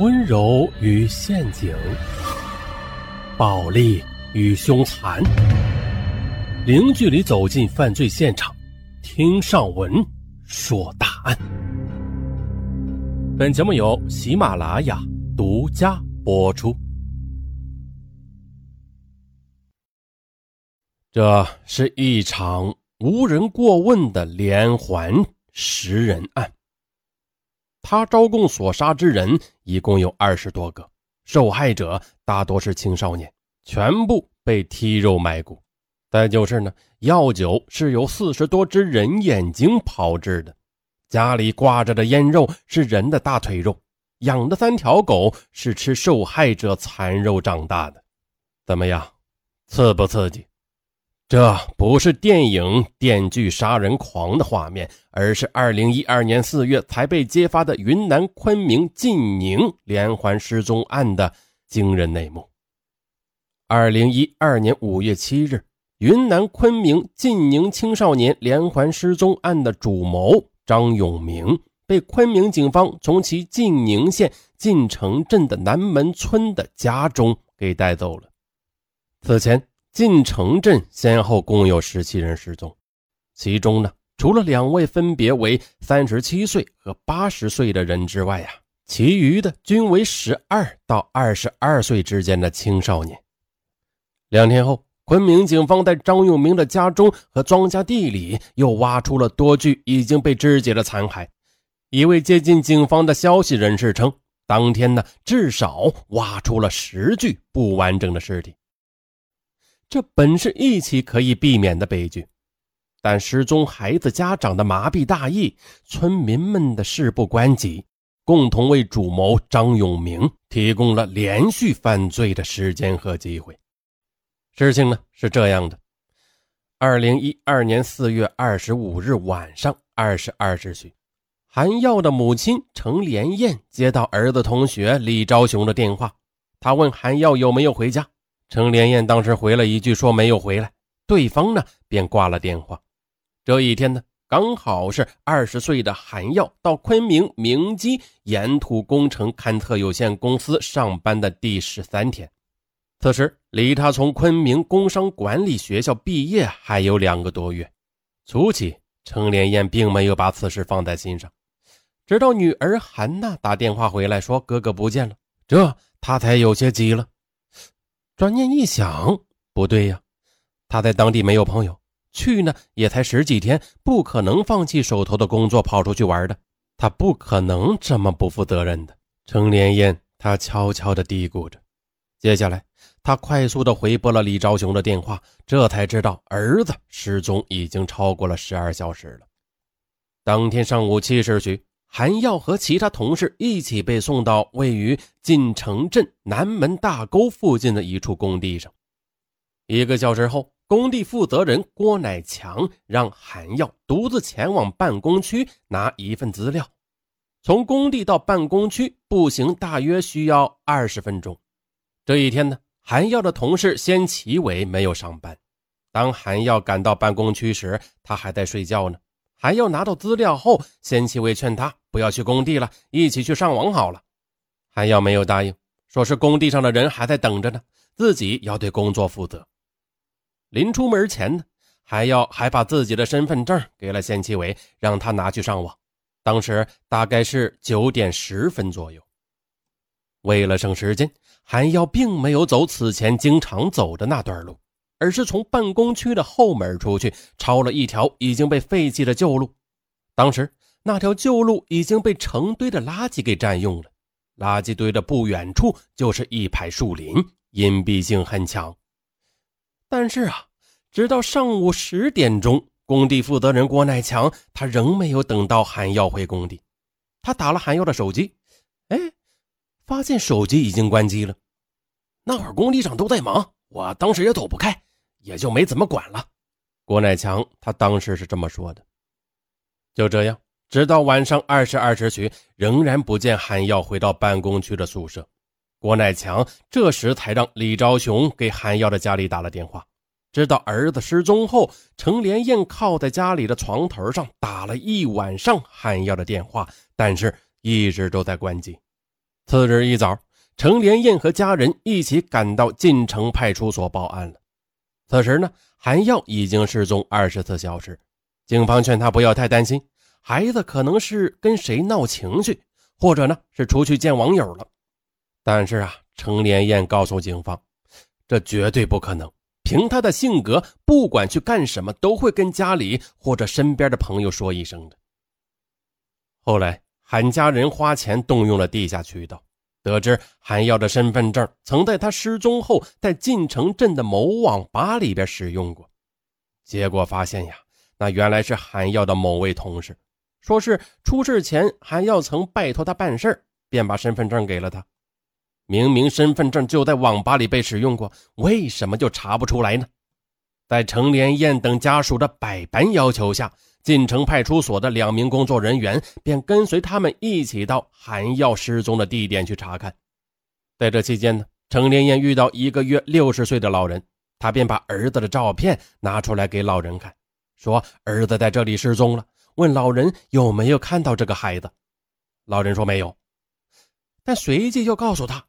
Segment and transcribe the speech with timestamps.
[0.00, 1.72] 温柔与陷阱，
[3.38, 4.02] 暴力
[4.32, 5.22] 与凶残，
[6.66, 8.52] 零距离走进犯罪现场，
[9.04, 9.92] 听上文
[10.42, 11.38] 说大案。
[13.38, 14.98] 本节目由喜马拉雅
[15.36, 16.76] 独家播出。
[21.12, 25.14] 这是一场无人过问的连环
[25.52, 26.50] 食人案。
[27.86, 30.88] 他招供所杀之人一共有二十多个，
[31.26, 33.30] 受害者大多是青少年，
[33.62, 35.62] 全部被剔肉埋骨。
[36.10, 40.56] 再就是呢，药酒是由四十多只人眼睛炮制的，
[41.10, 43.78] 家里挂着的腌肉是人的大腿肉，
[44.20, 48.02] 养的三条狗是吃受害者残肉长大的。
[48.64, 49.06] 怎么样，
[49.66, 50.46] 刺不刺激？
[51.34, 52.62] 这不是电影
[52.96, 61.34] 《电锯杀人狂》的画面，而是2012年4月才被揭发的云南昆明晋宁连环失踪案的
[61.66, 62.48] 惊人内幕。
[63.66, 65.64] 2012年5月7日，
[65.98, 78.30] 云南昆明晋宁青少年连环失踪案的主谋张永明被昆明警方从其晋宁县晋城镇的南门村的家中给带走了。
[79.22, 79.60] 此前。
[79.94, 82.76] 晋城镇先后共有十七人失踪，
[83.32, 88.48] 其中呢，除了两位分别为三十七岁和八十岁的人之外呀，
[88.86, 93.16] 其余的均为十二到二十二岁之间的青少年。
[94.30, 101.24] 两天后，昆明警方在张永明的家中和庄稼地里又挖出了多具已经被肢解的残骸。
[101.90, 104.12] 一位接近警方的消息人士称，
[104.44, 108.52] 当天呢，至少挖出了十具不完整的尸体。
[109.94, 112.26] 这本是一起可以避免的悲剧，
[113.00, 117.84] 但失踪孩子家长的麻痹大意，村民们的事不关己，
[118.24, 123.56] 共同为主谋张永明提供了连续犯罪的时间和机会。
[124.56, 125.78] 事情呢是这样的：
[126.80, 130.92] 二零一二年四月二十五日晚上二十二时许，
[131.46, 136.12] 韩耀的母亲程连燕接到儿子同学李昭雄的电话，
[136.58, 138.04] 他问韩耀有没有回家。
[138.54, 140.70] 程连燕当时回了一句说没有回来，
[141.08, 142.80] 对方呢便挂了电话。
[143.44, 152.30] 这一天呢，刚好是二十岁的韩耀到昆明明基岩土工程勘测有限公司上班的第十三天。
[153.00, 157.68] 此时离他从昆明工商管理学校毕业还有两个多月。
[158.24, 158.72] 初期，
[159.04, 161.28] 程连燕并没有把此事放在心上，
[162.06, 165.16] 直到女儿韩娜打电话回来说哥哥不见了，
[165.48, 167.04] 这他才有些急了。
[168.16, 169.18] 转念一想，
[169.52, 170.00] 不对呀，
[170.68, 171.80] 他在当地没有朋友，
[172.12, 176.38] 去呢也才十几天，不可能放弃手头的工作跑出去玩的。
[176.76, 178.96] 他不可能这么不负责任的。
[179.26, 181.60] 程连燕，他悄悄地嘀咕着。
[182.20, 182.64] 接下来，
[183.02, 189.26] 他快速地回拨了李昭雄的电话，这才知道儿子失踪已经超过了十二小时了。
[190.22, 191.64] 当天上午七时许。
[191.96, 198.72] 韩耀和其他同事一起被送到位于晋城镇南门大沟附近的一处工地上。
[199.68, 206.68] 一个小时后，工地负责人郭乃强让韩耀独自前往办公区拿一份资料。
[207.44, 211.38] 从工地到办公区步行大约需要二十分钟。
[212.04, 215.38] 这一天呢，韩耀的同事先启伟没有上班。
[215.92, 218.98] 当韩耀赶到办公区时，他还在睡觉呢。
[219.36, 224.02] 还要拿到资料后，先启伟劝他不要去工地了，一起去上网好了。
[224.68, 225.54] 韩耀没有答应，
[225.86, 227.60] 说是工地上的人还在等着呢，
[227.94, 229.46] 自己要对工作负责。
[230.48, 231.44] 临出门前呢，
[231.84, 235.72] 还要还把自己的身份证给了县纪委，让他拿去上网。
[236.24, 239.00] 当时大概是九点十分左右。
[240.22, 241.08] 为了省时间，
[241.44, 244.58] 韩耀并没有走此前经常走的那段路。
[244.98, 249.54] 而是从办公区的后门出去，抄了一条已经被废弃的旧路。
[250.14, 250.53] 当时
[250.86, 253.90] 那条旧路已经被成堆的垃圾给占用了，
[254.36, 257.14] 垃圾堆的不远处就是一排树林，
[257.52, 258.76] 隐蔽性很强。
[259.88, 260.46] 但是啊，
[260.90, 266.60] 直到上午十点钟，工地负责人郭乃强他仍没有等到韩耀回工地。
[267.22, 268.34] 他打了韩耀的手机，
[268.88, 268.98] 哎，
[269.86, 271.34] 发现手机已经关机了。
[272.24, 273.54] 那会儿工地上都在忙。
[273.68, 274.82] 我当时也躲不开，
[275.20, 276.28] 也就没怎么管了。
[276.84, 278.84] 郭乃强他当时是这么说的。
[279.94, 280.38] 就这样，
[280.74, 285.24] 直到晚上二十二时许，仍然不见韩耀回到办公区的宿舍。
[285.78, 289.86] 郭乃强这时才让李昭雄给韩耀的家里打了电话。
[290.32, 298.76] 知道儿子失踪后，程连燕靠在家里的床头上打了一晚上韩耀的电话，但是一直都在关机。
[299.46, 300.18] 次日一早，
[300.56, 304.40] 程连燕和家人一起赶到晋城派出所报案了。
[305.06, 307.96] 此时呢，韩耀已经失踪二十四小时。
[308.44, 309.80] 警方劝他不要太担心，
[310.26, 312.58] 孩子可能是跟谁闹情绪，
[312.98, 314.66] 或者呢是出去见网友了。
[315.42, 317.60] 但是啊，程连燕告诉警方，
[318.26, 319.30] 这绝对不可能。
[319.64, 324.96] 凭他的性格，不管去干什么，都会跟家里或者身边的朋友说一声的。
[326.40, 329.42] 后来，韩家人花钱动用了地下渠道，
[329.82, 335.90] 得知韩耀的身份证曾在他失踪后在晋城镇的某网吧里边使用过。
[336.64, 337.56] 结果发现呀，
[337.98, 339.94] 那原来是韩耀的某位同事，
[340.44, 344.84] 说是出事前韩耀曾拜托他办事便把身份证给了他。
[345.64, 349.86] 明明身份证就在网吧里被使用过，为什么就查不出来呢？
[350.68, 353.50] 在程连燕等家属的百般要求下，
[353.82, 359.94] 晋城派出所的两名工作人员便跟随他们一起到韩耀失踪的地点去查看。
[360.78, 364.02] 在这期间呢，程连燕遇到一个约六十岁的老人，
[364.38, 367.14] 他便把儿子的照片拿出来给老人看，
[367.56, 369.24] 说儿子在这里失踪了，
[369.56, 371.70] 问老人有没有看到这个孩子。
[372.44, 373.16] 老人说没有，
[374.22, 375.44] 但随即又告诉他。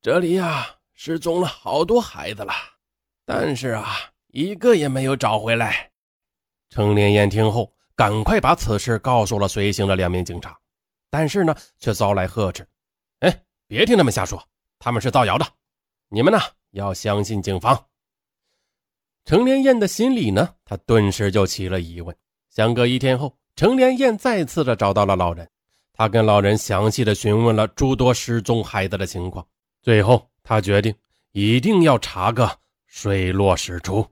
[0.00, 2.52] 这里呀，失踪了好多孩子了，
[3.24, 3.96] 但是啊，
[4.28, 5.90] 一个也没有找回来。
[6.70, 10.58] 程连燕听后，赶快把此事告诉了随行的两名警察，
[11.10, 12.66] 但是呢，却遭来呵斥
[13.20, 14.42] ：“哎，别听他们瞎说，
[14.78, 15.46] 他们是造谣的，
[16.08, 16.38] 你们呢
[16.70, 17.86] 要相信警方。”
[19.26, 22.16] 程连燕的心里呢，他顿时就起了疑问。
[22.54, 25.48] 相隔一天后，程连燕再次的找到了老人，
[25.94, 29.42] 他跟老人详细的询问了诸多失踪孩子的情况。
[29.80, 30.94] 最后，他决定
[31.32, 34.06] 一定要查个水落石出。